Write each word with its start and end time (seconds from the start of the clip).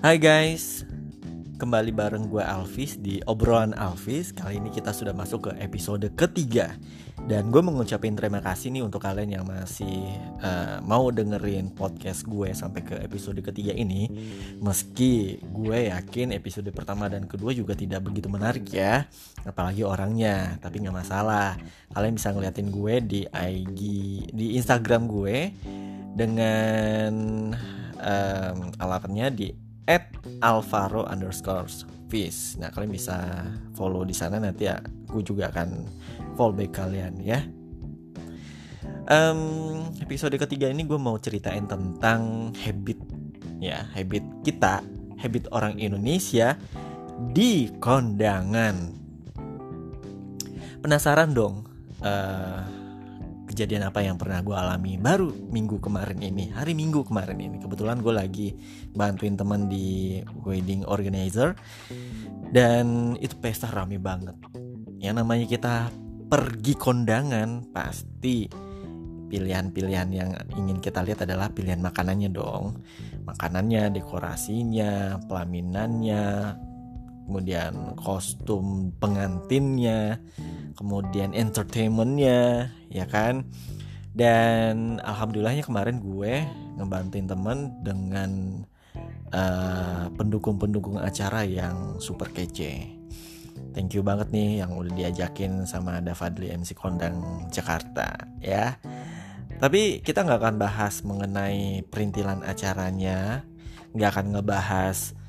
Hai 0.00 0.16
guys, 0.16 0.88
kembali 1.60 1.92
bareng 1.92 2.32
gue 2.32 2.40
Alvis 2.40 2.96
di 2.96 3.20
obrolan 3.28 3.76
Alvis. 3.76 4.32
Kali 4.32 4.56
ini 4.56 4.72
kita 4.72 4.96
sudah 4.96 5.12
masuk 5.12 5.52
ke 5.52 5.60
episode 5.60 6.08
ketiga 6.16 6.72
dan 7.28 7.52
gue 7.52 7.60
mengucapkan 7.60 8.16
terima 8.16 8.40
kasih 8.40 8.72
nih 8.72 8.80
untuk 8.80 9.04
kalian 9.04 9.36
yang 9.36 9.44
masih 9.44 10.08
uh, 10.40 10.80
mau 10.88 11.12
dengerin 11.12 11.76
podcast 11.76 12.24
gue 12.24 12.48
sampai 12.56 12.80
ke 12.80 12.96
episode 13.04 13.44
ketiga 13.44 13.76
ini. 13.76 14.08
Meski 14.64 15.36
gue 15.36 15.92
yakin 15.92 16.32
episode 16.32 16.72
pertama 16.72 17.12
dan 17.12 17.28
kedua 17.28 17.52
juga 17.52 17.76
tidak 17.76 18.08
begitu 18.08 18.32
menarik 18.32 18.72
ya, 18.72 19.04
apalagi 19.44 19.84
orangnya. 19.84 20.56
Tapi 20.64 20.80
nggak 20.80 20.96
masalah, 20.96 21.60
kalian 21.92 22.16
bisa 22.16 22.32
ngeliatin 22.32 22.72
gue 22.72 22.94
di 23.04 23.20
IG, 23.28 23.80
di 24.32 24.56
Instagram 24.56 25.04
gue 25.12 25.52
dengan 26.16 27.12
um, 28.00 28.56
alamatnya 28.80 29.28
di 29.28 29.68
at 29.86 30.12
alvaro 30.42 31.06
underscore 31.08 31.68
fish. 32.10 32.58
Nah 32.58 32.68
kalian 32.74 32.92
bisa 32.92 33.46
follow 33.78 34.02
di 34.02 34.12
sana 34.12 34.42
nanti 34.42 34.66
ya. 34.66 34.82
Gue 35.08 35.22
juga 35.22 35.48
akan 35.54 35.86
follow 36.34 36.56
back 36.56 36.74
kalian 36.74 37.20
ya. 37.22 37.40
Um, 39.10 39.90
episode 39.98 40.38
ketiga 40.38 40.70
ini 40.70 40.86
gue 40.86 40.98
mau 40.98 41.18
ceritain 41.18 41.66
tentang 41.66 42.52
habit 42.54 42.98
ya 43.58 43.86
habit 43.94 44.22
kita, 44.46 44.82
habit 45.18 45.50
orang 45.50 45.78
Indonesia 45.82 46.54
di 47.34 47.68
kondangan. 47.82 48.96
Penasaran 50.80 51.36
dong? 51.36 51.68
Uh, 52.00 52.79
kejadian 53.50 53.90
apa 53.90 54.06
yang 54.06 54.14
pernah 54.14 54.38
gue 54.46 54.54
alami 54.54 54.94
baru 54.94 55.26
minggu 55.50 55.82
kemarin 55.82 56.22
ini 56.22 56.54
hari 56.54 56.78
minggu 56.78 57.02
kemarin 57.02 57.42
ini. 57.42 57.58
Kebetulan 57.58 57.98
gue 57.98 58.14
lagi 58.14 58.48
bantuin 58.94 59.34
teman 59.34 59.66
di 59.66 60.22
wedding 60.46 60.86
organizer 60.86 61.58
dan 62.54 63.18
itu 63.18 63.34
pesta 63.42 63.66
rame 63.66 63.98
banget. 63.98 64.38
Yang 65.02 65.14
namanya 65.18 65.46
kita 65.50 65.74
pergi 66.30 66.78
kondangan 66.78 67.74
pasti 67.74 68.46
pilihan-pilihan 69.30 70.08
yang 70.14 70.30
ingin 70.54 70.78
kita 70.78 71.02
lihat 71.02 71.26
adalah 71.26 71.50
pilihan 71.50 71.82
makanannya 71.82 72.30
dong. 72.30 72.78
Makanannya 73.26 73.90
dekorasinya 73.98 75.18
pelaminannya 75.26 76.54
kemudian 77.30 77.94
kostum 77.94 78.90
pengantinnya, 78.98 80.18
kemudian 80.74 81.32
entertainmentnya, 81.32 82.70
ya 82.90 83.06
kan? 83.06 83.48
Dan 84.10 84.98
alhamdulillahnya 85.00 85.62
kemarin 85.62 86.02
gue 86.02 86.42
ngebantuin 86.78 87.30
temen 87.30 87.58
dengan 87.86 88.30
uh, 89.30 90.10
pendukung-pendukung 90.18 90.98
acara 90.98 91.46
yang 91.46 92.02
super 92.02 92.30
kece. 92.34 92.98
Thank 93.70 93.94
you 93.94 94.02
banget 94.02 94.34
nih 94.34 94.66
yang 94.66 94.74
udah 94.74 94.90
diajakin 94.90 95.62
sama 95.62 96.02
Davadli 96.02 96.50
MC 96.50 96.74
Kondang 96.74 97.46
Jakarta 97.54 98.18
ya. 98.42 98.82
Tapi 99.60 100.02
kita 100.02 100.26
nggak 100.26 100.40
akan 100.40 100.56
bahas 100.58 101.04
mengenai 101.06 101.86
perintilan 101.86 102.42
acaranya, 102.42 103.46
nggak 103.94 104.10
akan 104.10 104.26
ngebahas 104.34 105.20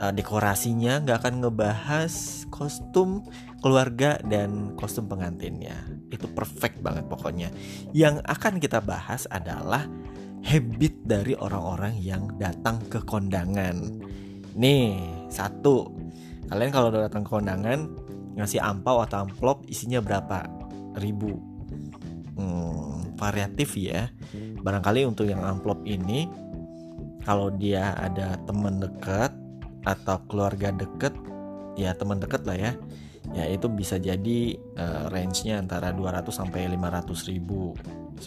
uh, 0.00 0.12
dekorasinya 0.12 1.04
nggak 1.04 1.18
akan 1.22 1.34
ngebahas 1.44 2.44
kostum 2.48 3.28
keluarga 3.60 4.16
dan 4.26 4.74
kostum 4.74 5.06
pengantinnya. 5.06 5.76
Itu 6.08 6.26
perfect 6.32 6.80
banget 6.80 7.06
pokoknya. 7.06 7.48
Yang 7.92 8.24
akan 8.26 8.58
kita 8.58 8.80
bahas 8.80 9.28
adalah 9.30 9.86
habit 10.40 11.04
dari 11.04 11.36
orang-orang 11.36 12.00
yang 12.00 12.32
datang 12.40 12.80
ke 12.88 13.04
kondangan. 13.04 14.00
Nih 14.56 14.98
satu. 15.28 15.92
Kalian 16.50 16.72
kalau 16.74 16.90
datang 16.90 17.22
ke 17.22 17.30
kondangan 17.30 17.86
ngasih 18.34 18.58
ampau 18.58 19.04
atau 19.04 19.28
amplop 19.28 19.62
isinya 19.70 20.02
berapa? 20.02 20.48
Ribu. 20.98 21.36
Hmm, 22.34 23.14
variatif 23.14 23.76
ya. 23.76 24.10
Barangkali 24.64 25.04
untuk 25.06 25.28
yang 25.28 25.44
amplop 25.44 25.84
ini 25.84 26.26
kalau 27.22 27.52
dia 27.52 27.92
ada 28.00 28.40
temen 28.48 28.80
dekat 28.80 29.30
atau 29.84 30.20
keluarga 30.28 30.72
deket 30.72 31.12
ya 31.76 31.96
teman 31.96 32.20
deket 32.20 32.44
lah 32.44 32.56
ya 32.56 32.72
ya 33.30 33.46
itu 33.46 33.70
bisa 33.70 33.94
jadi 33.98 34.58
uh, 34.74 35.06
range-nya 35.10 35.62
antara 35.62 35.94
200 35.94 36.26
sampai 36.30 36.66
500 36.66 37.30
ribu. 37.30 37.74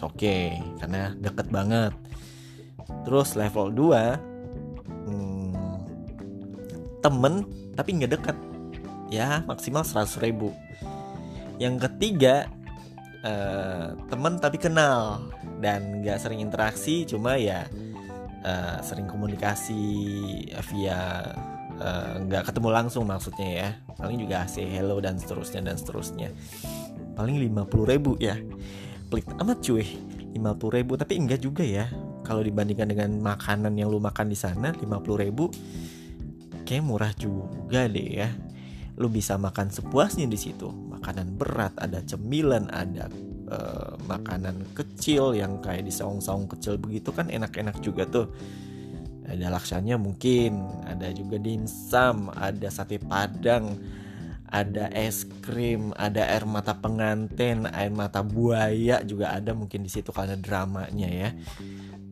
okay, 0.00 0.44
karena 0.80 1.12
deket 1.20 1.48
banget. 1.52 1.92
Terus 3.04 3.36
level 3.36 3.72
2 3.72 4.16
hmm, 5.08 5.52
temen 7.04 7.44
tapi 7.76 7.90
nggak 8.00 8.12
deket. 8.16 8.36
Ya 9.12 9.44
maksimal 9.44 9.84
100 9.84 10.24
ribu. 10.24 10.56
Yang 11.60 11.86
ketiga 11.88 12.48
uh, 13.22 13.92
temen 14.08 14.40
tapi 14.40 14.56
kenal. 14.56 15.28
Dan 15.60 16.04
nggak 16.04 16.20
sering 16.20 16.40
interaksi 16.44 17.04
cuma 17.08 17.36
ya 17.40 17.68
uh, 18.44 18.78
sering 18.80 19.08
komunikasi 19.08 19.84
via 20.72 21.32
nggak 22.26 22.42
uh, 22.42 22.46
ketemu 22.46 22.68
langsung 22.70 23.04
maksudnya 23.06 23.48
ya. 23.50 23.68
Paling 23.98 24.18
juga 24.20 24.46
say 24.46 24.66
hello 24.66 24.98
dan 25.02 25.18
seterusnya 25.18 25.60
dan 25.64 25.76
seterusnya. 25.78 26.30
Paling 27.18 27.38
50 27.38 27.92
ribu 27.92 28.14
ya. 28.18 28.38
Pelit 29.10 29.26
amat 29.38 29.58
cuy 29.62 29.86
50 30.34 30.76
ribu. 30.76 30.92
Tapi 30.98 31.12
enggak 31.18 31.40
juga 31.42 31.62
ya. 31.62 31.90
Kalau 32.24 32.40
dibandingkan 32.40 32.88
dengan 32.88 33.10
makanan 33.20 33.76
yang 33.76 33.92
lu 33.92 34.00
makan 34.00 34.32
di 34.32 34.38
sana 34.38 34.72
50 34.72 35.22
ribu 35.22 35.52
kayak 36.64 36.84
murah 36.84 37.12
juga 37.14 37.84
deh 37.86 38.08
ya. 38.24 38.30
Lu 38.96 39.10
bisa 39.10 39.36
makan 39.36 39.68
sepuasnya 39.68 40.24
di 40.30 40.38
situ. 40.38 40.70
Makanan 40.70 41.36
berat 41.36 41.74
ada 41.76 42.00
cemilan 42.00 42.70
ada 42.72 43.10
uh, 43.50 43.98
makanan 44.08 44.64
kecil 44.72 45.36
yang 45.36 45.60
kayak 45.60 45.84
di 45.84 45.92
saung-saung 45.92 46.48
kecil 46.48 46.80
begitu 46.80 47.12
kan 47.12 47.28
enak-enak 47.28 47.76
juga 47.84 48.08
tuh 48.08 48.26
ada 49.24 49.48
laksanya 49.48 49.96
mungkin 49.96 50.68
ada 50.84 51.08
juga 51.10 51.40
dimsum 51.40 52.28
ada 52.36 52.68
sate 52.68 53.00
padang 53.00 53.80
ada 54.54 54.86
es 54.94 55.26
krim 55.42 55.90
ada 55.98 56.30
air 56.30 56.46
mata 56.46 56.76
pengantin 56.78 57.66
air 57.74 57.90
mata 57.90 58.22
buaya 58.22 59.02
juga 59.02 59.34
ada 59.34 59.50
mungkin 59.50 59.82
di 59.82 59.90
situ 59.90 60.14
karena 60.14 60.38
dramanya 60.38 61.10
ya. 61.10 61.30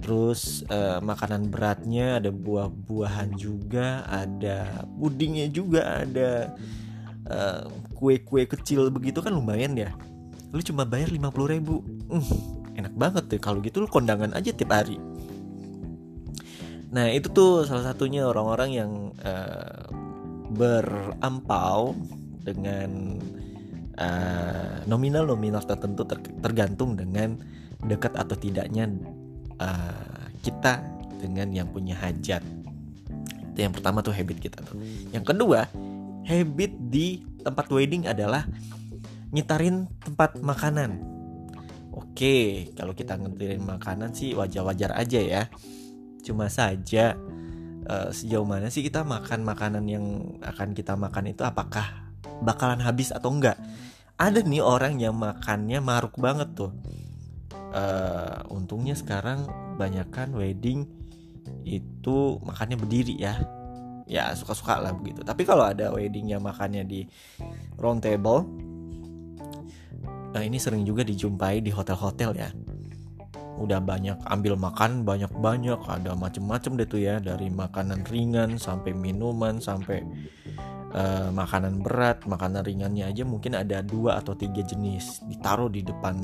Terus 0.02 0.66
uh, 0.66 0.98
makanan 0.98 1.46
beratnya 1.54 2.18
ada 2.18 2.34
buah-buahan 2.34 3.38
juga 3.38 4.02
ada 4.10 4.82
pudingnya 4.98 5.46
juga 5.46 6.02
ada 6.02 6.58
eh, 7.30 7.62
kue-kue 7.94 8.50
kecil 8.50 8.90
begitu 8.90 9.22
kan 9.22 9.30
lumayan 9.30 9.78
ya. 9.78 9.94
Lu 10.50 10.58
cuma 10.58 10.82
bayar 10.82 11.14
50 11.14 11.54
ribu. 11.54 11.86
Hmm, 12.10 12.26
enak 12.74 12.94
banget 12.98 13.30
tuh 13.30 13.38
kalau 13.38 13.62
gitu 13.62 13.86
lu 13.86 13.86
kondangan 13.86 14.34
aja 14.34 14.50
tiap 14.50 14.74
hari 14.74 14.98
nah 16.92 17.08
itu 17.08 17.32
tuh 17.32 17.64
salah 17.64 17.88
satunya 17.88 18.28
orang-orang 18.28 18.70
yang 18.76 18.92
uh, 19.24 19.88
berampau 20.52 21.96
dengan 22.44 23.16
uh, 23.96 24.84
nominal-nominal 24.84 25.64
tertentu 25.64 26.04
ter 26.04 26.20
tergantung 26.44 26.92
dengan 26.94 27.40
dekat 27.80 28.12
atau 28.12 28.36
tidaknya 28.36 28.92
uh, 29.56 30.28
kita 30.44 30.84
dengan 31.16 31.48
yang 31.56 31.72
punya 31.72 31.96
hajat 31.96 32.44
itu 33.52 33.58
yang 33.58 33.72
pertama 33.72 34.04
tuh 34.04 34.12
habit 34.12 34.36
kita 34.36 34.60
tuh 34.60 34.76
yang 35.16 35.24
kedua 35.24 35.64
habit 36.28 36.72
di 36.92 37.24
tempat 37.42 37.66
wedding 37.72 38.06
adalah 38.06 38.46
nyitarin 39.34 39.88
tempat 40.04 40.38
makanan. 40.38 41.02
Oke, 41.92 42.68
kalau 42.76 42.92
kita 42.96 43.16
ngetirin 43.16 43.64
makanan 43.64 44.12
sih 44.12 44.36
wajar-wajar 44.36 44.92
aja 44.96 45.20
ya. 45.20 45.42
Cuma 46.22 46.46
saja 46.48 47.18
uh, 47.86 48.08
sejauh 48.14 48.46
mana 48.46 48.70
sih 48.70 48.82
kita 48.82 49.02
makan 49.02 49.42
makanan 49.42 49.84
yang 49.86 50.06
akan 50.42 50.72
kita 50.72 50.94
makan 50.94 51.34
itu 51.34 51.42
apakah 51.42 52.10
bakalan 52.42 52.80
habis 52.82 53.10
atau 53.10 53.34
enggak? 53.34 53.58
Ada 54.16 54.46
nih 54.46 54.62
orang 54.62 55.02
yang 55.02 55.18
makannya 55.18 55.82
maruk 55.82 56.16
banget 56.16 56.54
tuh. 56.54 56.72
Uh, 57.72 58.44
untungnya 58.52 58.92
sekarang 58.92 59.48
banyakkan 59.80 60.30
wedding 60.36 60.84
itu 61.64 62.36
makannya 62.44 62.76
berdiri 62.76 63.16
ya 63.16 63.40
ya 64.04 64.28
suka-suka 64.36 64.76
lah 64.76 64.92
begitu 64.92 65.24
tapi 65.24 65.48
kalau 65.48 65.64
ada 65.64 65.88
wedding 65.88 66.36
yang 66.36 66.44
makannya 66.44 66.84
di 66.84 67.08
round 67.80 68.04
table 68.04 68.44
Nah 70.32 70.40
ini 70.40 70.56
sering 70.56 70.82
juga 70.82 71.04
dijumpai 71.04 71.60
di 71.60 71.68
hotel-hotel 71.68 72.30
ya. 72.32 72.48
Udah 73.62 73.78
banyak 73.78 74.18
ambil 74.26 74.58
makan 74.58 75.06
banyak-banyak, 75.06 75.78
ada 75.86 76.18
macem-macem 76.18 76.74
deh 76.74 76.88
tuh 76.90 76.98
ya 76.98 77.22
dari 77.22 77.46
makanan 77.46 78.02
ringan 78.10 78.58
sampai 78.58 78.90
minuman 78.90 79.62
sampai 79.62 80.02
uh, 80.90 81.30
makanan 81.30 81.78
berat, 81.78 82.26
makanan 82.26 82.66
ringannya 82.66 83.06
aja 83.06 83.22
mungkin 83.22 83.54
ada 83.54 83.78
dua 83.86 84.18
atau 84.18 84.34
tiga 84.34 84.66
jenis 84.66 85.22
ditaruh 85.30 85.70
di 85.70 85.86
depan 85.86 86.18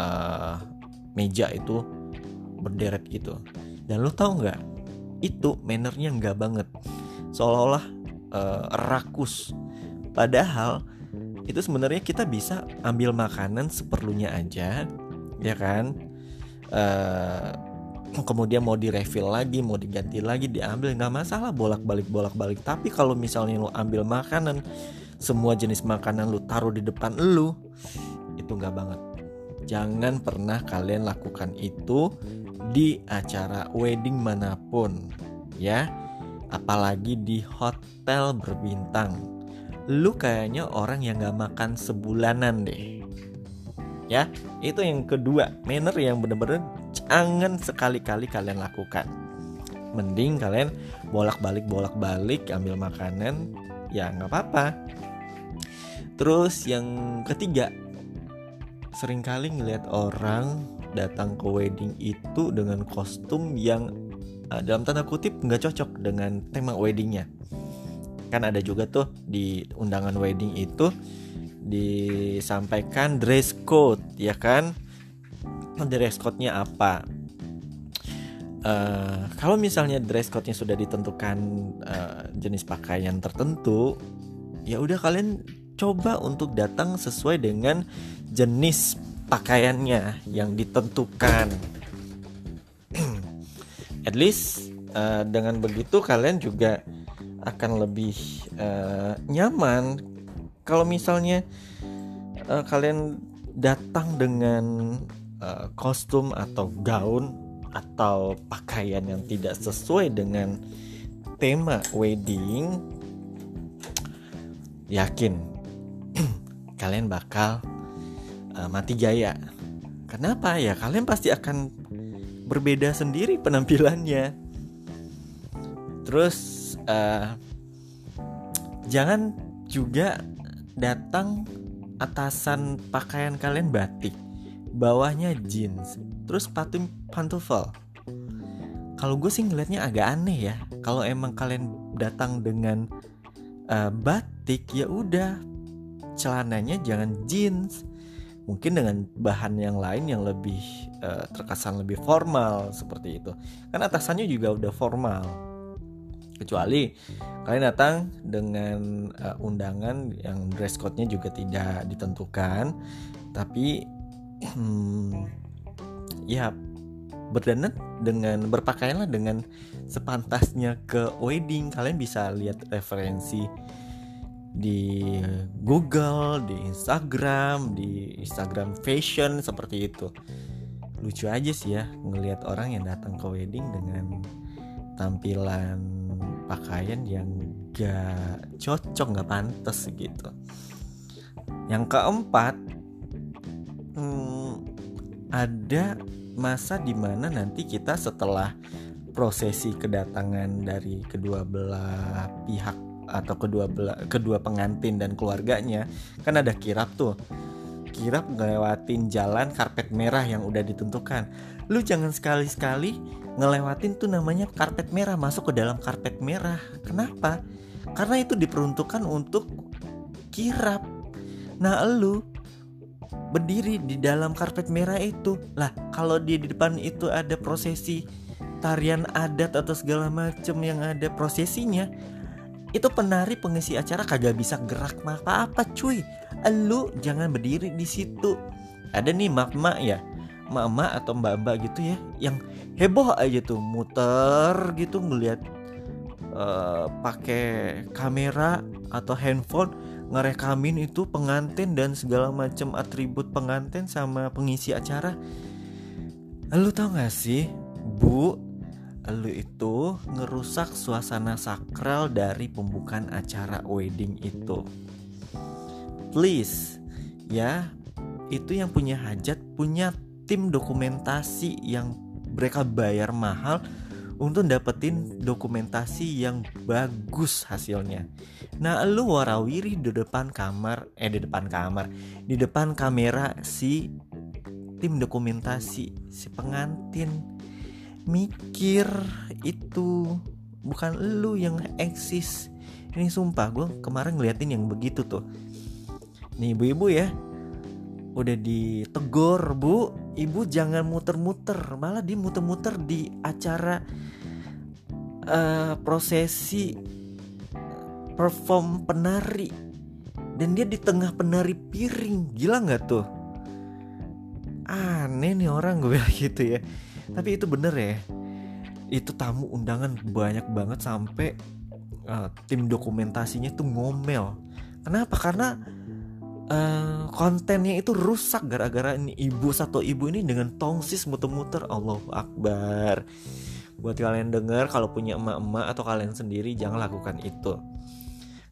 uh, 0.00 0.56
meja 1.12 1.52
itu 1.52 1.84
berderet 2.64 3.04
gitu. 3.12 3.36
Dan 3.84 4.00
lo 4.00 4.08
tau 4.08 4.40
nggak? 4.40 4.60
Itu 5.20 5.60
mannernya 5.60 6.08
nggak 6.08 6.36
banget. 6.40 6.68
Seolah-olah 7.36 7.84
uh, 8.32 8.64
rakus. 8.88 9.52
Padahal 10.16 10.88
itu 11.44 11.58
sebenarnya 11.58 12.00
kita 12.00 12.22
bisa 12.24 12.64
ambil 12.86 13.10
makanan 13.10 13.66
seperlunya 13.68 14.30
aja 14.30 14.86
ya 15.42 15.54
kan 15.58 15.90
uh, 16.72 17.52
kemudian 18.12 18.60
mau 18.60 18.76
direfill 18.76 19.32
lagi 19.32 19.64
mau 19.64 19.80
diganti 19.80 20.20
lagi 20.20 20.48
diambil 20.48 20.92
nggak 20.92 21.12
masalah 21.12 21.48
bolak 21.48 21.80
balik 21.80 22.04
bolak 22.12 22.36
balik 22.36 22.60
tapi 22.60 22.92
kalau 22.92 23.16
misalnya 23.16 23.56
lo 23.56 23.70
ambil 23.72 24.04
makanan 24.04 24.60
semua 25.22 25.54
jenis 25.54 25.86
makanan 25.86 26.34
lu 26.34 26.42
taruh 26.44 26.74
di 26.74 26.82
depan 26.82 27.14
lu 27.14 27.54
itu 28.36 28.52
nggak 28.58 28.74
banget. 28.74 29.00
Jangan 29.70 30.18
pernah 30.18 30.58
kalian 30.66 31.06
lakukan 31.06 31.54
itu 31.54 32.10
di 32.74 32.98
acara 33.06 33.70
wedding 33.70 34.18
mana 34.18 34.58
pun 34.58 34.98
ya. 35.56 35.86
Apalagi 36.52 37.16
di 37.16 37.40
hotel 37.40 38.36
berbintang. 38.36 39.30
Lu 39.88 40.14
kayaknya 40.18 40.68
orang 40.68 41.00
yang 41.06 41.22
nggak 41.22 41.38
makan 41.38 41.78
sebulanan 41.78 42.66
deh 42.66 43.01
ya 44.12 44.28
itu 44.60 44.84
yang 44.84 45.08
kedua 45.08 45.56
manner 45.64 45.96
yang 45.96 46.20
bener-bener 46.20 46.60
jangan 46.92 47.56
sekali-kali 47.56 48.28
kalian 48.28 48.60
lakukan. 48.60 49.08
Mending 49.96 50.36
kalian 50.36 50.68
bolak-balik 51.08 51.64
bolak-balik 51.64 52.52
ambil 52.52 52.76
makanan 52.76 53.56
ya 53.88 54.12
nggak 54.12 54.28
apa-apa. 54.28 54.76
Terus 56.20 56.68
yang 56.68 56.84
ketiga 57.24 57.72
sering 58.92 59.24
kali 59.24 59.48
ngelihat 59.48 59.88
orang 59.88 60.68
datang 60.92 61.40
ke 61.40 61.48
wedding 61.48 61.96
itu 61.96 62.52
dengan 62.52 62.84
kostum 62.84 63.56
yang 63.56 63.88
uh, 64.52 64.60
dalam 64.60 64.84
tanda 64.84 65.00
kutip 65.00 65.32
nggak 65.40 65.64
cocok 65.64 66.04
dengan 66.04 66.44
tema 66.52 66.76
weddingnya. 66.76 67.24
Kan 68.28 68.44
ada 68.44 68.60
juga 68.60 68.84
tuh 68.88 69.08
di 69.24 69.64
undangan 69.76 70.16
wedding 70.16 70.52
itu 70.56 70.92
disampaikan 71.62 73.22
dress 73.22 73.54
code 73.64 74.02
ya 74.18 74.34
kan? 74.34 74.74
Dress 75.82 76.20
code-nya 76.20 76.62
apa? 76.62 77.02
Uh, 78.62 79.26
kalau 79.42 79.58
misalnya 79.58 79.98
dress 79.98 80.30
code-nya 80.30 80.54
sudah 80.54 80.78
ditentukan 80.78 81.36
uh, 81.82 82.30
jenis 82.38 82.62
pakaian 82.62 83.18
tertentu 83.18 83.98
ya 84.62 84.78
udah 84.78 84.94
kalian 85.02 85.42
coba 85.74 86.22
untuk 86.22 86.54
datang 86.54 86.94
sesuai 86.94 87.42
dengan 87.42 87.82
jenis 88.30 88.94
pakaiannya 89.26 90.22
yang 90.30 90.54
ditentukan. 90.54 91.50
At 94.08 94.14
least 94.14 94.70
uh, 94.94 95.26
dengan 95.26 95.58
begitu 95.58 95.98
kalian 95.98 96.38
juga 96.38 96.86
akan 97.42 97.82
lebih 97.82 98.14
uh, 98.54 99.18
nyaman 99.26 100.11
kalau 100.62 100.86
misalnya 100.86 101.42
uh, 102.46 102.64
kalian 102.66 103.18
datang 103.52 104.16
dengan 104.16 104.96
uh, 105.42 105.68
kostum 105.76 106.32
atau 106.32 106.72
gaun 106.82 107.34
atau 107.72 108.36
pakaian 108.52 109.04
yang 109.04 109.24
tidak 109.24 109.56
sesuai 109.56 110.12
dengan 110.12 110.60
tema 111.40 111.80
wedding 111.96 112.78
yakin 114.92 115.40
kalian 116.80 117.08
bakal 117.08 117.64
uh, 118.56 118.68
mati 118.68 118.92
gaya 118.92 119.36
kenapa? 120.12 120.60
Ya 120.60 120.76
kalian 120.76 121.08
pasti 121.08 121.32
akan 121.32 121.72
berbeda 122.44 122.92
sendiri 122.92 123.40
penampilannya. 123.40 124.36
Terus 126.04 126.36
uh, 126.84 127.32
jangan 128.92 129.32
juga 129.64 130.20
datang 130.78 131.44
atasan 132.00 132.80
pakaian 132.90 133.36
kalian 133.38 133.70
batik 133.70 134.14
bawahnya 134.72 135.36
jeans 135.46 136.00
terus 136.26 136.48
sepatu 136.48 136.82
pantufel 137.12 137.68
kalau 139.02 139.18
gue 139.18 139.34
sih 139.34 139.42
ngelihatnya 139.42 139.82
agak 139.82 140.14
aneh 140.14 140.54
ya. 140.54 140.56
Kalau 140.78 141.02
emang 141.02 141.34
kalian 141.34 141.66
datang 141.98 142.38
dengan 142.38 142.86
uh, 143.66 143.90
batik 143.90 144.70
ya 144.70 144.86
udah. 144.86 145.42
Celananya 146.14 146.78
jangan 146.86 147.26
jeans. 147.26 147.82
Mungkin 148.46 148.78
dengan 148.78 149.02
bahan 149.18 149.58
yang 149.58 149.82
lain 149.82 150.06
yang 150.06 150.22
lebih 150.22 150.62
uh, 151.02 151.26
terkesan 151.34 151.82
lebih 151.82 151.98
formal 152.06 152.70
seperti 152.70 153.18
itu. 153.18 153.34
Kan 153.74 153.82
atasannya 153.82 154.22
juga 154.30 154.54
udah 154.54 154.70
formal 154.70 155.26
kecuali 156.42 156.92
kalian 157.46 157.64
datang 157.64 157.94
dengan 158.22 159.08
uh, 159.14 159.38
undangan 159.38 160.10
yang 160.22 160.50
dress 160.52 160.74
code-nya 160.74 161.06
juga 161.06 161.30
tidak 161.30 161.86
ditentukan 161.86 162.74
tapi 163.30 163.86
hmm, 164.52 165.26
ya 166.34 166.50
berdandan 167.32 167.72
dengan 168.04 168.44
berpakaianlah 168.52 169.08
dengan 169.08 169.40
sepantasnya 169.88 170.76
ke 170.84 171.08
wedding 171.16 171.72
kalian 171.72 171.96
bisa 171.96 172.28
lihat 172.28 172.60
referensi 172.68 173.48
di 174.52 175.00
Google, 175.64 176.44
di 176.44 176.52
Instagram, 176.68 177.72
di 177.72 178.20
Instagram 178.20 178.76
fashion 178.84 179.40
seperti 179.40 179.88
itu. 179.88 180.12
Lucu 181.00 181.26
aja 181.26 181.50
sih 181.50 181.74
ya 181.74 181.88
ngelihat 181.88 182.44
orang 182.44 182.76
yang 182.76 182.84
datang 182.84 183.16
ke 183.16 183.26
wedding 183.26 183.64
dengan 183.72 184.20
tampilan 185.00 186.01
pakaian 186.52 187.00
yang 187.08 187.28
gak 187.72 188.44
cocok 188.60 189.08
gak 189.16 189.28
pantas 189.28 189.88
gitu. 189.88 190.28
Yang 191.72 191.84
keempat 191.88 192.54
hmm, 193.96 194.52
ada 195.32 195.96
masa 196.36 196.76
di 196.76 196.92
mana 196.92 197.32
nanti 197.32 197.64
kita 197.64 197.96
setelah 197.96 198.52
prosesi 199.16 199.72
kedatangan 199.72 200.64
dari 200.64 201.00
kedua 201.04 201.44
belah 201.44 202.28
pihak 202.44 202.76
atau 203.08 203.34
kedua 203.36 203.68
belah, 203.68 204.08
kedua 204.08 204.40
pengantin 204.40 204.96
dan 204.96 205.12
keluarganya 205.12 205.84
kan 206.24 206.40
ada 206.40 206.56
kirap 206.56 206.88
tuh 206.96 207.12
kirap 207.92 208.26
ngelewatin 208.26 209.12
jalan 209.12 209.52
karpet 209.52 209.92
merah 209.92 210.24
yang 210.24 210.42
udah 210.42 210.64
ditentukan. 210.64 211.28
Lu 211.68 211.84
jangan 211.84 212.10
sekali-sekali 212.10 212.98
ngelewatin 213.36 214.00
tuh 214.00 214.08
namanya 214.08 214.48
karpet 214.50 214.90
merah 214.90 215.14
masuk 215.20 215.52
ke 215.52 215.62
dalam 215.62 215.76
karpet 215.78 216.18
merah. 216.24 216.58
Kenapa? 216.82 217.44
Karena 217.92 218.24
itu 218.24 218.34
diperuntukkan 218.34 219.04
untuk 219.04 219.46
kirap. 220.32 220.82
Nah 221.60 221.84
lu 221.84 222.24
berdiri 223.32 223.76
di 223.80 224.00
dalam 224.00 224.32
karpet 224.32 224.72
merah 224.72 224.98
itu. 224.98 225.36
Lah 225.54 225.70
kalau 225.92 226.16
di 226.16 226.40
depan 226.40 226.80
itu 226.80 227.12
ada 227.12 227.36
prosesi 227.36 228.04
tarian 228.62 229.04
adat 229.12 229.58
atau 229.58 229.74
segala 229.74 230.06
macem 230.08 230.56
yang 230.62 230.80
ada 230.80 231.10
prosesinya 231.10 231.90
itu 232.72 232.88
penari 232.88 233.36
pengisi 233.36 233.76
acara 233.76 234.06
kagak 234.06 234.38
bisa 234.38 234.56
gerak 234.64 234.96
apa 235.04 235.44
apa 235.44 235.62
cuy 235.76 236.00
lu 236.50 236.90
jangan 236.98 237.30
berdiri 237.30 237.70
di 237.76 237.86
situ 237.86 238.34
ada 238.90 239.14
nih 239.14 239.30
mak-mak 239.30 239.78
ya 239.78 240.02
mama 240.50 240.90
atau 240.92 241.16
mbak-mbak 241.16 241.64
gitu 241.70 241.94
ya 241.94 241.96
yang 242.18 242.36
heboh 242.76 243.14
aja 243.16 243.40
tuh 243.40 243.62
muter 243.62 244.54
gitu 244.76 245.00
ngelihat 245.00 245.40
uh, 246.34 246.90
pakai 247.00 247.86
kamera 247.94 248.60
atau 248.92 249.16
handphone 249.16 249.72
ngerekamin 250.12 250.84
itu 250.84 251.08
pengantin 251.08 251.72
dan 251.72 251.96
segala 251.96 252.28
macam 252.28 252.76
atribut 252.76 253.32
pengantin 253.32 253.88
sama 253.88 254.28
pengisi 254.28 254.76
acara. 254.76 255.16
Lu 256.52 256.68
tau 256.68 256.92
gak 256.92 257.08
sih, 257.08 257.48
Bu? 257.96 258.36
Lu 259.08 259.30
itu 259.32 259.96
ngerusak 260.12 260.68
suasana 260.76 261.40
sakral 261.40 262.12
dari 262.12 262.52
pembukaan 262.52 263.08
acara 263.08 263.64
wedding 263.64 264.20
itu. 264.20 264.60
Please, 266.12 266.76
ya, 267.32 267.72
itu 268.28 268.60
yang 268.60 268.68
punya 268.68 269.00
hajat 269.00 269.40
punya 269.56 269.96
tim 270.28 270.52
dokumentasi 270.52 271.56
yang 271.64 271.96
mereka 272.36 272.64
bayar 272.68 273.16
mahal 273.16 273.64
untuk 274.20 274.44
dapetin 274.46 275.18
dokumentasi 275.24 276.04
yang 276.20 276.44
bagus 276.68 277.48
hasilnya. 277.48 278.06
Nah, 278.60 278.84
lu 278.84 279.08
warawiri 279.08 279.80
di 279.80 279.90
depan 279.90 280.28
kamar, 280.28 280.86
eh 281.00 281.08
di 281.08 281.18
depan 281.24 281.48
kamar, 281.48 281.88
di 282.22 282.36
depan 282.36 282.76
kamera 282.76 283.32
si 283.42 283.90
tim 284.78 285.00
dokumentasi, 285.00 286.12
si 286.12 286.26
pengantin 286.28 287.40
mikir 288.06 288.86
itu 289.42 290.18
bukan 290.62 290.94
lu 291.24 291.34
yang 291.34 291.58
eksis. 291.82 292.52
Ini 292.92 293.08
sumpah 293.08 293.48
gue 293.50 293.66
kemarin 293.80 294.20
ngeliatin 294.20 294.54
yang 294.54 294.68
begitu 294.68 295.02
tuh. 295.08 295.24
Nih 296.42 296.58
ibu-ibu 296.58 296.90
ya, 296.90 297.06
udah 298.18 298.34
ditegur 298.34 299.54
bu. 299.54 299.94
Ibu 300.18 300.50
jangan 300.50 300.82
muter-muter 300.82 301.54
malah 301.78 302.02
dia 302.02 302.18
muter-muter 302.18 302.82
di 302.82 303.06
acara 303.22 303.78
uh, 305.22 305.78
prosesi 305.78 306.74
perform 308.18 308.82
penari. 308.82 309.70
Dan 310.34 310.58
dia 310.58 310.66
di 310.66 310.82
tengah 310.82 311.14
penari 311.14 311.54
piring 311.54 312.34
gila 312.34 312.58
nggak 312.66 312.82
tuh? 312.90 313.06
Aneh 314.66 315.38
nih 315.38 315.46
orang 315.46 315.78
gue 315.78 315.94
bilang 315.94 316.10
gitu 316.26 316.58
ya. 316.58 316.60
Tapi 317.06 317.38
itu 317.38 317.46
bener 317.46 317.70
ya. 317.78 317.94
Itu 318.90 319.14
tamu 319.14 319.46
undangan 319.46 319.94
banyak 320.10 320.50
banget 320.50 320.82
sampai 320.82 321.38
uh, 322.10 322.26
tim 322.50 322.66
dokumentasinya 322.66 323.54
tuh 323.54 323.62
ngomel. 323.62 324.34
Kenapa? 324.82 325.14
Karena 325.14 325.54
uh, 326.52 327.08
kontennya 327.08 327.80
itu 327.80 327.96
rusak 327.96 328.44
gara-gara 328.46 328.94
ini 328.94 329.16
ibu 329.16 329.48
satu 329.50 329.80
ibu 329.80 330.12
ini 330.12 330.20
dengan 330.22 330.52
tongsis 330.60 331.08
muter-muter. 331.08 331.64
Allah 331.66 331.98
Akbar. 332.12 333.08
Buat 333.80 333.98
kalian 333.98 334.30
dengar 334.30 334.70
kalau 334.70 334.92
punya 334.94 335.18
emak-emak 335.18 335.66
atau 335.74 335.82
kalian 335.82 336.14
sendiri 336.14 336.54
jangan 336.54 336.78
lakukan 336.78 337.18
itu. 337.24 337.58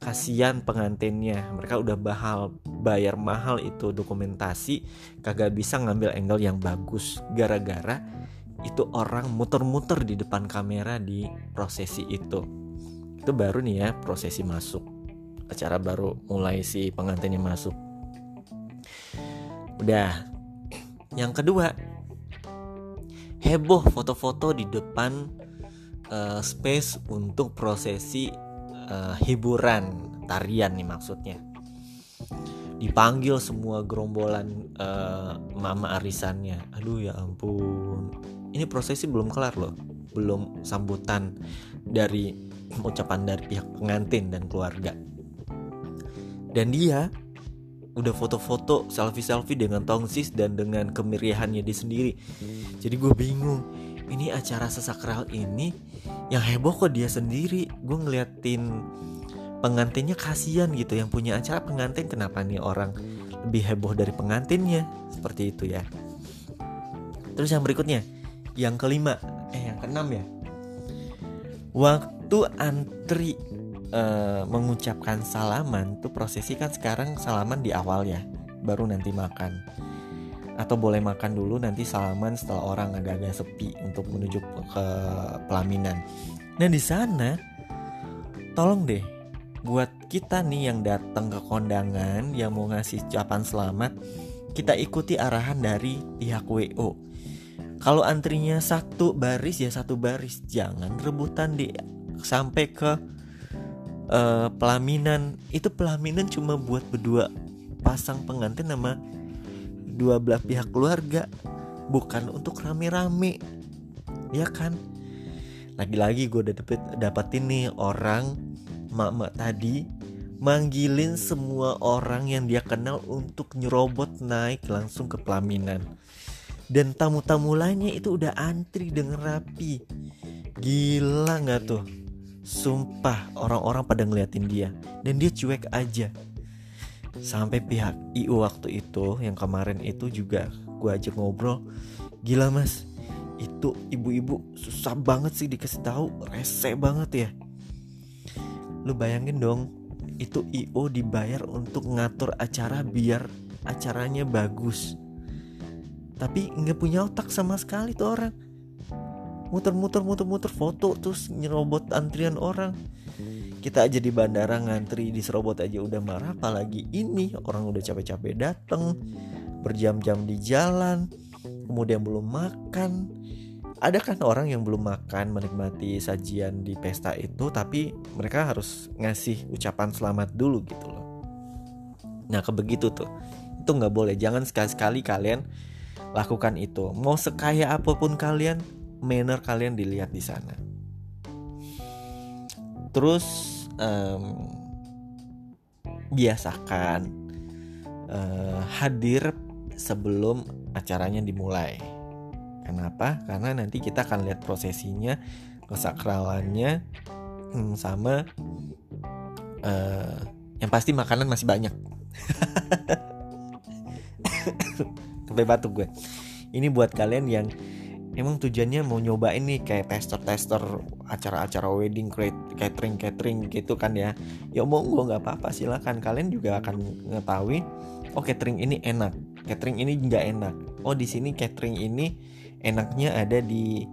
Kasihan 0.00 0.64
pengantinnya. 0.64 1.44
Mereka 1.54 1.76
udah 1.76 1.96
bahal 2.00 2.56
bayar 2.64 3.20
mahal 3.20 3.60
itu 3.60 3.92
dokumentasi 3.92 4.82
kagak 5.20 5.52
bisa 5.52 5.76
ngambil 5.76 6.16
angle 6.16 6.40
yang 6.40 6.56
bagus. 6.56 7.20
Gara-gara 7.36 8.00
itu 8.64 8.88
orang 8.96 9.28
muter-muter 9.28 10.02
di 10.02 10.16
depan 10.16 10.48
kamera 10.48 10.96
di 10.96 11.28
prosesi 11.52 12.02
itu. 12.08 12.40
Itu 13.20 13.36
baru 13.36 13.60
nih 13.60 13.76
ya 13.76 13.88
prosesi 14.00 14.40
masuk. 14.40 14.82
Acara 15.52 15.76
baru 15.76 16.16
mulai 16.26 16.64
si 16.64 16.88
pengantinnya 16.88 17.38
masuk 17.42 17.89
udah. 19.80 20.12
Yang 21.16 21.32
kedua 21.42 21.74
heboh 23.40 23.82
foto-foto 23.88 24.52
di 24.52 24.68
depan 24.68 25.26
uh, 26.12 26.40
space 26.44 27.00
untuk 27.08 27.56
prosesi 27.56 28.28
uh, 28.86 29.16
hiburan 29.16 30.12
tarian 30.28 30.76
nih 30.76 30.86
maksudnya. 30.86 31.36
Dipanggil 32.80 33.36
semua 33.42 33.84
gerombolan 33.84 34.72
uh, 34.80 35.36
mama 35.56 35.96
arisannya. 36.00 36.60
Aduh 36.76 37.00
ya 37.00 37.12
ampun. 37.16 38.12
Ini 38.52 38.64
prosesi 38.68 39.04
belum 39.08 39.28
kelar 39.28 39.56
loh. 39.56 39.74
Belum 40.12 40.64
sambutan 40.64 41.36
dari 41.82 42.32
ucapan 42.80 43.26
dari 43.26 43.44
pihak 43.50 43.66
pengantin 43.76 44.32
dan 44.32 44.48
keluarga. 44.48 44.94
Dan 46.50 46.72
dia 46.74 47.12
udah 47.94 48.14
foto-foto 48.14 48.86
selfie-selfie 48.86 49.58
dengan 49.58 49.82
tongsis 49.82 50.30
dan 50.30 50.54
dengan 50.54 50.94
kemeriahannya 50.94 51.62
di 51.64 51.74
sendiri. 51.74 52.12
Jadi 52.78 52.94
gue 52.94 53.12
bingung 53.14 53.60
ini 54.10 54.30
acara 54.34 54.66
sesakral 54.66 55.26
ini 55.30 55.74
yang 56.30 56.42
heboh 56.42 56.74
kok 56.74 56.94
dia 56.94 57.06
sendiri? 57.06 57.66
Gue 57.82 57.98
ngeliatin 57.98 58.62
pengantinnya 59.60 60.16
kasihan 60.16 60.70
gitu 60.72 60.98
yang 60.98 61.10
punya 61.10 61.38
acara 61.38 61.62
pengantin. 61.62 62.06
Kenapa 62.06 62.42
nih 62.42 62.62
orang 62.62 62.94
lebih 63.46 63.62
heboh 63.74 63.92
dari 63.94 64.14
pengantinnya? 64.14 64.86
Seperti 65.10 65.50
itu 65.54 65.70
ya. 65.70 65.82
Terus 67.34 67.50
yang 67.50 67.62
berikutnya 67.62 68.02
yang 68.58 68.74
kelima 68.76 69.16
eh 69.54 69.70
yang 69.70 69.78
keenam 69.78 70.06
ya. 70.10 70.24
Waktu 71.70 72.38
antri 72.58 73.38
uh, 73.92 74.42
mengucapkan 74.46 75.22
salaman 75.22 75.98
tuh 76.02 76.10
prosesi 76.10 76.54
kan 76.54 76.70
sekarang 76.70 77.18
salaman 77.18 77.62
di 77.62 77.70
awal 77.74 78.06
ya 78.06 78.22
baru 78.60 78.88
nanti 78.90 79.10
makan 79.10 79.52
atau 80.60 80.76
boleh 80.76 81.00
makan 81.00 81.32
dulu 81.32 81.56
nanti 81.56 81.88
salaman 81.88 82.36
setelah 82.36 82.76
orang 82.76 82.92
agak-agak 83.00 83.32
sepi 83.32 83.72
untuk 83.80 84.04
menuju 84.12 84.44
ke 84.68 84.86
pelaminan. 85.48 86.04
Nah 86.60 86.68
di 86.68 86.76
sana 86.76 87.32
tolong 88.52 88.84
deh 88.84 89.00
buat 89.64 89.88
kita 90.12 90.44
nih 90.44 90.72
yang 90.72 90.84
datang 90.84 91.32
ke 91.32 91.40
kondangan 91.48 92.36
yang 92.36 92.52
mau 92.52 92.68
ngasih 92.68 93.08
ucapan 93.08 93.40
selamat 93.40 93.92
kita 94.52 94.76
ikuti 94.76 95.16
arahan 95.16 95.62
dari 95.62 96.02
pihak 96.20 96.44
WO. 96.44 96.96
Kalau 97.80 98.04
antrinya 98.04 98.60
satu 98.60 99.16
baris 99.16 99.64
ya 99.64 99.72
satu 99.72 99.96
baris, 99.96 100.44
jangan 100.44 101.00
rebutan 101.00 101.56
di 101.56 101.72
sampai 102.20 102.68
ke 102.68 102.92
uh, 104.10 104.48
pelaminan. 104.58 105.38
Itu 105.54 105.70
pelaminan 105.70 106.26
cuma 106.28 106.58
buat 106.58 106.84
berdua. 106.90 107.30
Pasang 107.80 108.26
pengantin 108.28 108.68
sama 108.68 108.98
dua 109.96 110.20
belah 110.20 110.42
pihak 110.42 110.68
keluarga. 110.74 111.30
Bukan 111.88 112.30
untuk 112.30 112.60
rame-rame. 112.60 113.40
Ya 114.30 114.46
kan? 114.46 114.76
Lagi-lagi 115.80 116.28
gue 116.28 116.50
udah 116.50 116.54
dapet 116.54 116.80
dapetin 117.00 117.48
nih 117.48 117.66
orang 117.72 118.36
mak-mak 118.92 119.32
tadi 119.38 119.86
manggilin 120.40 121.16
semua 121.16 121.78
orang 121.80 122.28
yang 122.28 122.44
dia 122.44 122.60
kenal 122.60 123.00
untuk 123.08 123.56
nyerobot 123.56 124.20
naik 124.20 124.66
langsung 124.68 125.08
ke 125.08 125.16
pelaminan. 125.16 125.80
Dan 126.70 126.94
tamu-tamu 126.94 127.58
lainnya 127.58 127.90
itu 127.90 128.14
udah 128.14 128.36
antri 128.38 128.94
dengan 128.94 129.18
rapi. 129.18 129.82
Gila 130.60 131.42
nggak 131.42 131.60
tuh 131.66 131.99
sumpah 132.42 133.32
orang-orang 133.36 133.84
pada 133.84 134.02
ngeliatin 134.04 134.46
dia. 134.48 134.68
Dan 135.04 135.20
dia 135.20 135.30
cuek 135.32 135.68
aja. 135.70 136.08
Sampai 137.18 137.58
pihak 137.58 137.96
IU 138.14 138.46
waktu 138.46 138.80
itu 138.80 139.18
yang 139.18 139.34
kemarin 139.34 139.82
itu 139.82 140.06
juga 140.08 140.46
gue 140.80 140.90
ajak 140.94 141.18
ngobrol 141.18 141.60
gila 142.24 142.48
mas 142.48 142.88
itu 143.40 143.72
ibu-ibu 143.88 144.40
susah 144.56 144.92
banget 144.96 145.32
sih 145.32 145.48
dikasih 145.48 145.80
tahu 145.80 146.06
rese 146.28 146.76
banget 146.76 147.10
ya. 147.26 147.28
Lu 148.84 148.92
bayangin 148.92 149.40
dong 149.40 149.60
itu 150.20 150.44
IO 150.52 150.92
dibayar 150.92 151.40
untuk 151.48 151.88
ngatur 151.88 152.36
acara 152.36 152.84
biar 152.84 153.24
acaranya 153.64 154.28
bagus. 154.28 154.94
Tapi 156.20 156.52
nggak 156.52 156.76
punya 156.76 157.08
otak 157.08 157.32
sama 157.32 157.56
sekali 157.56 157.96
tuh 157.96 158.12
orang 158.12 158.32
muter-muter 159.50 160.02
muter-muter 160.02 160.50
foto 160.50 160.94
terus 160.96 161.28
nyerobot 161.30 161.90
antrian 161.90 162.38
orang. 162.38 162.74
Kita 163.60 163.84
aja 163.84 164.00
di 164.00 164.08
bandara 164.08 164.56
ngantri 164.56 165.12
di 165.12 165.20
serobot 165.20 165.60
aja 165.60 165.84
udah 165.84 166.00
marah. 166.00 166.32
Apalagi 166.32 166.88
ini 166.96 167.36
orang 167.44 167.68
udah 167.68 167.82
capek-capek 167.84 168.34
dateng 168.38 168.96
berjam-jam 169.60 170.24
di 170.24 170.40
jalan 170.40 171.10
kemudian 171.68 172.00
belum 172.00 172.24
makan. 172.24 173.20
Ada 173.80 174.00
kan 174.00 174.20
orang 174.20 174.52
yang 174.52 174.60
belum 174.60 174.84
makan 174.84 175.32
menikmati 175.32 175.96
sajian 176.00 176.64
di 176.64 176.76
pesta 176.76 177.16
itu 177.16 177.48
tapi 177.48 177.92
mereka 178.12 178.48
harus 178.48 178.92
ngasih 179.00 179.48
ucapan 179.48 179.88
selamat 179.88 180.36
dulu 180.36 180.64
gitu 180.64 180.86
loh. 180.88 181.04
Nah 182.28 182.40
kebegitu 182.44 182.92
tuh. 182.92 183.08
Itu 183.60 183.76
nggak 183.76 183.92
boleh. 183.92 184.14
Jangan 184.16 184.44
sekali-sekali 184.44 185.00
kalian 185.00 185.44
lakukan 186.12 186.60
itu. 186.60 186.92
Mau 186.92 187.16
sekaya 187.16 187.72
apa 187.72 187.96
pun 187.96 188.20
kalian 188.20 188.60
manner 189.00 189.40
kalian 189.40 189.76
dilihat 189.76 190.12
di 190.12 190.22
sana 190.22 190.54
terus 192.90 193.26
um, 193.78 194.50
biasakan 196.10 197.06
uh, 198.10 198.60
hadir 198.82 199.30
sebelum 199.78 200.42
acaranya 200.74 201.22
dimulai. 201.22 201.78
Kenapa? 202.66 203.22
Karena 203.26 203.54
nanti 203.56 203.80
kita 203.80 204.06
akan 204.06 204.28
lihat 204.28 204.44
prosesinya, 204.44 205.18
kesakralannya, 205.66 206.82
hmm, 207.54 207.74
sama 207.74 208.22
uh, 209.64 210.18
yang 210.60 210.70
pasti 210.70 210.92
makanan 210.92 211.26
masih 211.26 211.46
banyak. 211.48 211.70
Sampai 215.26 215.46
batuk 215.46 215.82
gue. 215.82 215.86
Ini 216.50 216.66
buat 216.70 216.90
kalian 216.90 217.26
yang 217.30 217.46
emang 218.16 218.42
tujuannya 218.42 218.82
mau 218.82 218.98
nyoba 218.98 219.34
ini 219.34 219.62
kayak 219.62 219.92
tester-tester 219.92 220.62
acara-acara 221.06 221.68
wedding 221.70 222.10
catering 222.58 222.96
catering 222.98 223.46
gitu 223.50 223.74
kan 223.78 223.94
ya. 223.94 224.14
Ya 224.50 224.62
mau 224.66 224.82
gue 224.82 225.02
nggak 225.10 225.22
apa-apa 225.22 225.50
silakan. 225.54 226.02
Kalian 226.02 226.30
juga 226.30 226.58
akan 226.62 227.06
ngetahui 227.16 227.62
oh 228.14 228.22
catering 228.26 228.58
ini 228.58 228.82
enak 228.82 229.14
catering 229.46 229.80
ini 229.80 229.92
nggak 229.98 230.24
enak. 230.36 230.54
Oh 230.84 230.94
di 230.96 231.06
sini 231.08 231.32
catering 231.32 231.76
ini 231.76 232.12
enaknya 232.60 233.16
ada 233.16 233.40
di 233.40 233.84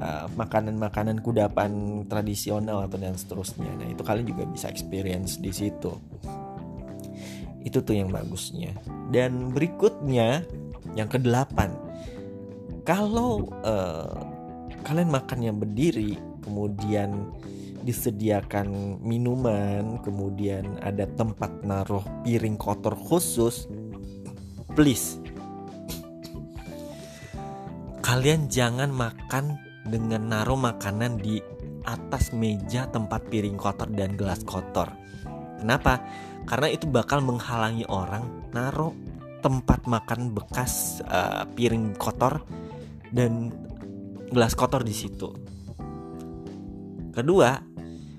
uh, 0.00 0.26
makanan-makanan 0.34 1.20
kudapan 1.20 2.02
tradisional 2.08 2.84
atau 2.88 2.96
dan 2.96 3.14
seterusnya. 3.14 3.68
Nah 3.76 3.88
itu 3.88 4.02
kalian 4.02 4.26
juga 4.26 4.44
bisa 4.48 4.66
experience 4.66 5.38
di 5.40 5.52
situ. 5.52 5.92
Itu 7.62 7.82
tuh 7.82 7.94
yang 7.98 8.14
bagusnya. 8.14 8.74
Dan 9.10 9.54
berikutnya 9.54 10.46
yang 10.94 11.10
kedelapan 11.10 11.85
kalau 12.86 13.50
uh, 13.66 14.14
kalian 14.86 15.10
makannya 15.10 15.52
berdiri 15.52 16.14
kemudian 16.46 17.34
disediakan 17.82 18.98
minuman 19.02 19.98
kemudian 20.06 20.78
ada 20.80 21.10
tempat 21.18 21.50
naruh 21.66 22.02
piring 22.22 22.54
kotor 22.54 22.94
khusus 22.94 23.66
please 24.78 25.18
kalian 28.06 28.46
jangan 28.46 28.94
makan 28.94 29.58
dengan 29.86 30.30
naruh 30.30 30.58
makanan 30.58 31.18
di 31.18 31.42
atas 31.86 32.34
meja 32.34 32.90
tempat 32.90 33.30
piring 33.30 33.54
kotor 33.54 33.86
dan 33.94 34.18
gelas 34.18 34.42
kotor. 34.42 34.90
Kenapa? 35.62 36.02
Karena 36.46 36.68
itu 36.70 36.90
bakal 36.90 37.22
menghalangi 37.22 37.86
orang 37.86 38.50
naruh 38.50 38.94
tempat 39.42 39.86
makan 39.86 40.34
bekas 40.34 41.02
uh, 41.06 41.46
piring 41.54 41.94
kotor 41.94 42.42
dan 43.14 43.52
gelas 44.30 44.54
kotor 44.58 44.82
di 44.82 44.94
situ. 44.94 45.30
Kedua, 47.14 47.56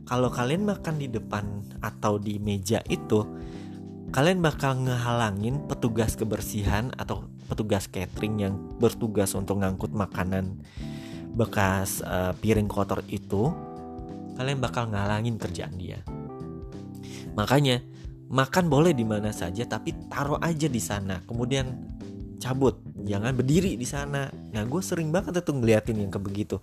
kalau 0.08 0.32
kalian 0.32 0.66
makan 0.66 0.96
di 0.98 1.12
depan 1.12 1.78
atau 1.84 2.18
di 2.18 2.40
meja 2.40 2.82
itu, 2.88 3.28
kalian 4.16 4.40
bakal 4.40 4.80
ngehalangin 4.88 5.68
petugas 5.68 6.16
kebersihan 6.16 6.90
atau 6.96 7.28
petugas 7.52 7.92
catering 7.92 8.36
yang 8.40 8.56
bertugas 8.80 9.36
untuk 9.36 9.60
ngangkut 9.60 9.92
makanan 9.92 10.64
bekas 11.36 12.02
uh, 12.02 12.32
piring 12.40 12.72
kotor 12.72 13.04
itu. 13.12 13.52
Kalian 14.40 14.62
bakal 14.62 14.90
ngalangin 14.90 15.36
kerjaan 15.36 15.76
dia. 15.76 16.00
Makanya 17.36 17.82
makan 18.32 18.70
boleh 18.72 18.96
di 18.96 19.04
mana 19.04 19.34
saja 19.36 19.68
tapi 19.68 19.94
taruh 20.08 20.40
aja 20.40 20.66
di 20.66 20.80
sana. 20.82 21.20
Kemudian 21.26 21.68
cabut 22.40 22.87
jangan 23.08 23.32
berdiri 23.34 23.80
di 23.80 23.88
sana 23.88 24.28
nah 24.52 24.64
gue 24.68 24.82
sering 24.84 25.10
banget 25.10 25.40
tuh 25.42 25.56
ngeliatin 25.56 26.04
yang 26.04 26.12
kayak 26.12 26.26
begitu 26.28 26.60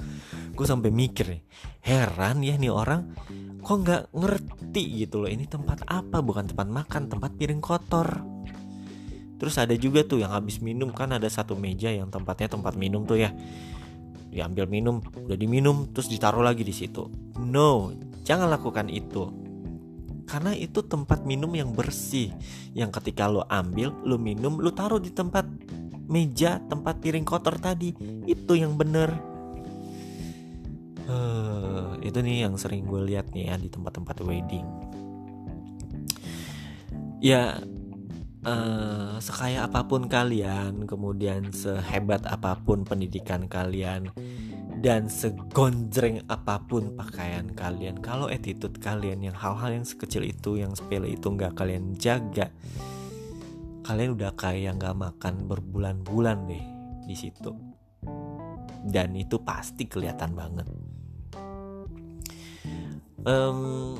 gue 0.53 0.67
sampai 0.69 0.93
mikir 0.93 1.41
heran 1.81 2.45
ya 2.45 2.61
nih 2.61 2.71
orang 2.71 3.17
kok 3.65 3.77
nggak 3.81 4.03
ngerti 4.13 5.09
gitu 5.09 5.25
loh 5.25 5.31
ini 5.33 5.49
tempat 5.49 5.89
apa 5.89 6.21
bukan 6.21 6.53
tempat 6.53 6.69
makan 6.69 7.09
tempat 7.09 7.33
piring 7.35 7.65
kotor 7.65 8.35
Terus 9.45 9.61
ada 9.61 9.75
juga 9.75 10.01
tuh 10.07 10.25
yang 10.25 10.33
habis 10.33 10.63
minum 10.63 10.89
kan 10.95 11.11
ada 11.11 11.29
satu 11.29 11.59
meja 11.59 11.93
yang 11.93 12.09
tempatnya 12.09 12.55
tempat 12.55 12.79
minum 12.79 13.05
tuh 13.05 13.21
ya. 13.21 13.35
Diambil 14.33 14.67
minum, 14.67 15.05
udah 15.05 15.37
diminum 15.37 15.93
terus 15.93 16.09
ditaruh 16.09 16.43
lagi 16.43 16.65
di 16.65 16.73
situ. 16.73 17.13
No, 17.39 17.93
jangan 18.25 18.51
lakukan 18.51 18.89
itu. 18.89 19.31
Karena 20.25 20.57
itu 20.57 20.81
tempat 20.81 21.29
minum 21.29 21.53
yang 21.53 21.77
bersih 21.77 22.33
Yang 22.73 22.97
ketika 22.97 23.29
lo 23.29 23.45
ambil, 23.45 23.93
lo 24.09 24.17
minum, 24.17 24.57
lo 24.57 24.73
taruh 24.73 24.97
di 24.97 25.13
tempat 25.13 25.45
meja, 26.09 26.61
tempat 26.69 27.01
piring 27.01 27.25
kotor 27.25 27.57
tadi. 27.61 27.93
Itu 28.25 28.55
yang 28.55 28.77
bener. 28.77 29.13
Uh, 31.05 31.97
Itu 32.05 32.21
nih 32.21 32.45
yang 32.45 32.61
sering 32.61 32.85
gue 32.85 33.01
lihat 33.01 33.33
nih 33.33 33.49
ya 33.49 33.57
di 33.57 33.69
tempat-tempat 33.73 34.21
wedding. 34.25 34.69
Ya 37.25 37.65
uh, 38.45 39.17
sekaya 39.25 39.65
apa 39.65 39.89
pun 39.89 40.05
kalian, 40.05 40.85
kemudian 40.85 41.49
sehebat 41.49 42.29
apa 42.29 42.61
pun 42.61 42.85
pendidikan 42.85 43.49
kalian, 43.49 44.13
dan 44.85 45.09
segonjreng 45.09 46.21
apa 46.29 46.61
pun 46.69 46.93
pakaian 46.93 47.49
kalian, 47.57 48.05
kalau 48.05 48.29
attitude 48.29 48.77
kalian 48.85 49.25
yang 49.25 49.33
hal-hal 49.33 49.81
yang 49.81 49.89
sekecil 49.89 50.29
itu, 50.29 50.61
yang 50.61 50.77
sepele 50.77 51.17
itu 51.17 51.25
nggak 51.25 51.57
kalian 51.57 51.97
jaga, 51.97 52.53
kalian 53.85 54.17
udah 54.17 54.33
kayak 54.35 54.81
nggak 54.81 54.97
makan 54.97 55.45
berbulan-bulan 55.47 56.49
deh 56.49 56.65
di 57.05 57.15
situ. 57.15 57.53
Dan 58.85 59.17
itu 59.17 59.41
pasti 59.41 59.85
kelihatan 59.85 60.33
banget. 60.33 60.67
Um, 63.25 63.97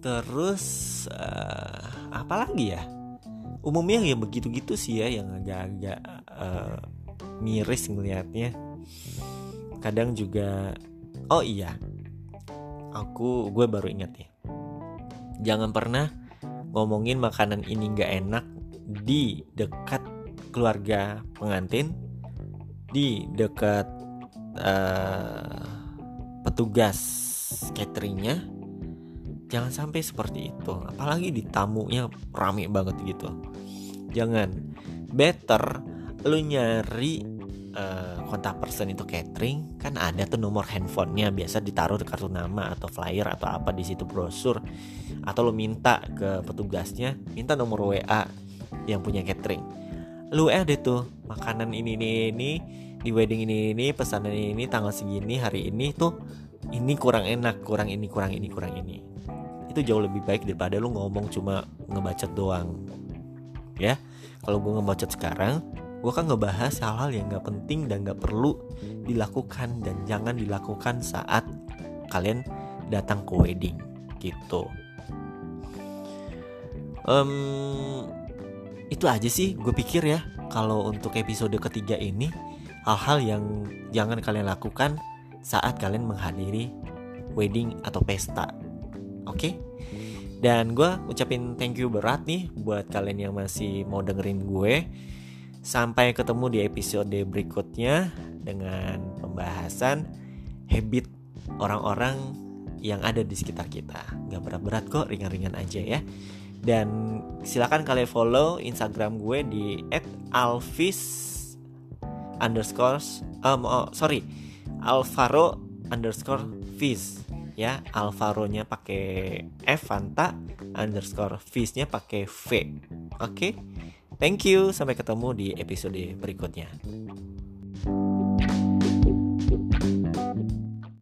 terus 0.00 0.64
uh, 1.12 2.08
apa 2.12 2.48
lagi 2.48 2.72
ya? 2.72 2.96
umumnya 3.66 3.98
ya 3.98 4.14
begitu-gitu 4.14 4.78
sih 4.78 5.02
ya 5.02 5.10
yang 5.10 5.42
agak-agak 5.42 5.98
uh, 6.30 6.78
miris 7.42 7.90
ngelihatnya 7.90 8.54
kadang 9.82 10.14
juga 10.14 10.70
oh 11.26 11.42
iya 11.42 11.74
aku 12.94 13.50
gue 13.50 13.66
baru 13.66 13.90
ingat 13.90 14.12
ya 14.22 14.28
jangan 15.42 15.74
pernah 15.74 16.06
ngomongin 16.70 17.18
makanan 17.18 17.66
ini 17.66 17.90
nggak 17.90 18.10
enak 18.22 18.44
di 18.86 19.42
dekat 19.52 20.00
keluarga 20.54 21.20
pengantin 21.36 21.92
di 22.94 23.26
dekat 23.34 23.84
uh, 24.56 25.66
petugas 26.46 26.98
cateringnya. 27.74 28.40
Jangan 29.46 29.70
sampai 29.70 30.00
seperti 30.02 30.50
itu. 30.50 30.74
Apalagi 30.74 31.30
di 31.30 31.44
tamunya 31.46 32.10
rame 32.34 32.66
banget 32.66 32.96
gitu. 33.06 33.30
Jangan. 34.10 34.50
Better 35.06 35.62
lu 36.26 36.42
nyari 36.42 37.22
uh, 37.76 38.26
kontak 38.26 38.58
person 38.58 38.90
itu 38.90 39.06
catering. 39.06 39.78
Kan 39.78 40.00
ada 40.00 40.26
tuh 40.26 40.40
nomor 40.40 40.66
handphonenya. 40.66 41.30
Biasa 41.30 41.62
ditaruh 41.62 42.00
di 42.00 42.06
kartu 42.08 42.26
nama 42.26 42.74
atau 42.74 42.90
flyer 42.90 43.28
atau 43.38 43.60
apa 43.60 43.70
di 43.70 43.86
situ 43.86 44.02
brosur. 44.02 44.58
Atau 45.22 45.46
lu 45.46 45.54
minta 45.54 46.02
ke 46.16 46.42
petugasnya 46.42 47.14
minta 47.34 47.54
nomor 47.54 47.94
WA 47.94 48.45
yang 48.86 49.02
punya 49.02 49.22
catering. 49.26 49.62
Lu 50.34 50.50
ada 50.50 50.72
tuh 50.78 51.06
makanan 51.26 51.70
ini 51.70 51.98
ini 51.98 52.10
ini 52.30 52.50
di 53.02 53.10
wedding 53.14 53.46
ini 53.46 53.70
ini 53.70 53.94
pesanan 53.94 54.34
ini, 54.34 54.56
ini 54.56 54.64
tanggal 54.66 54.90
segini 54.90 55.38
hari 55.38 55.70
ini 55.70 55.94
tuh 55.94 56.18
ini 56.74 56.98
kurang 56.98 57.26
enak 57.26 57.62
kurang 57.62 57.86
ini 57.92 58.06
kurang 58.10 58.34
ini 58.34 58.50
kurang 58.50 58.74
ini. 58.74 59.02
Itu 59.70 59.84
jauh 59.86 60.02
lebih 60.02 60.26
baik 60.26 60.48
daripada 60.48 60.80
lu 60.82 60.90
ngomong 60.90 61.30
cuma 61.30 61.62
ngebacot 61.86 62.32
doang. 62.34 62.74
Ya 63.78 64.00
kalau 64.42 64.58
gue 64.62 64.72
ngebacot 64.78 65.10
sekarang 65.14 65.62
gue 66.02 66.12
kan 66.14 66.30
ngebahas 66.30 66.74
hal-hal 66.82 67.10
yang 67.10 67.26
gak 67.32 67.50
penting 67.50 67.90
dan 67.90 68.06
gak 68.06 68.22
perlu 68.22 68.54
dilakukan 69.06 69.82
dan 69.82 69.96
jangan 70.06 70.38
dilakukan 70.38 71.02
saat 71.02 71.42
kalian 72.10 72.46
datang 72.90 73.26
ke 73.26 73.34
wedding 73.34 73.76
gitu. 74.22 74.70
Um, 77.06 78.10
itu 78.92 79.04
aja 79.10 79.26
sih 79.26 79.58
gue 79.58 79.72
pikir 79.74 80.06
ya. 80.06 80.20
Kalau 80.46 80.86
untuk 80.86 81.18
episode 81.18 81.54
ketiga 81.58 81.98
ini 81.98 82.30
hal-hal 82.86 83.18
yang 83.18 83.44
jangan 83.90 84.22
kalian 84.22 84.46
lakukan 84.46 84.94
saat 85.42 85.78
kalian 85.82 86.06
menghadiri 86.06 86.70
wedding 87.34 87.74
atau 87.82 87.98
pesta. 88.02 88.54
Oke? 89.26 89.34
Okay? 89.36 89.54
dan 90.36 90.76
gue 90.76 90.90
ucapin 91.08 91.56
thank 91.56 91.80
you 91.80 91.88
berat 91.88 92.20
nih 92.28 92.52
buat 92.52 92.92
kalian 92.92 93.28
yang 93.28 93.34
masih 93.36 93.88
mau 93.88 94.04
dengerin 94.04 94.44
gue. 94.44 94.84
Sampai 95.66 96.14
ketemu 96.14 96.46
di 96.46 96.58
episode 96.62 97.18
berikutnya 97.26 98.14
dengan 98.46 99.02
pembahasan 99.18 100.06
habit 100.70 101.10
orang-orang 101.58 102.14
yang 102.78 103.02
ada 103.02 103.26
di 103.26 103.34
sekitar 103.34 103.66
kita. 103.66 103.98
Gak 104.30 104.42
berat-berat 104.46 104.86
kok 104.86 105.10
ringan-ringan 105.10 105.58
aja 105.58 105.82
ya 105.82 105.98
dan 106.64 107.20
silakan 107.44 107.84
kalian 107.86 108.08
follow 108.08 108.56
instagram 108.60 109.18
gue 109.20 109.38
di 109.46 109.66
@alvis 110.34 111.00
underscore 112.40 113.00
um, 113.44 113.64
oh, 113.64 113.88
sorry 113.92 114.20
alvaro 114.82 115.60
underscore 115.88 116.44
fish 116.76 117.26
ya. 117.56 117.80
Alvaro-nya 117.90 118.68
pakai 118.68 119.40
F 119.64 119.88
Fanta 119.88 120.36
underscore 120.76 121.40
Fish-nya 121.40 121.88
pakai 121.88 122.28
V. 122.28 122.46
Oke? 123.16 123.32
Okay? 123.32 123.52
thank 124.20 124.44
you. 124.44 124.70
Sampai 124.70 124.94
ketemu 124.94 125.32
di 125.32 125.48
episode 125.56 125.98
berikutnya 126.20 126.68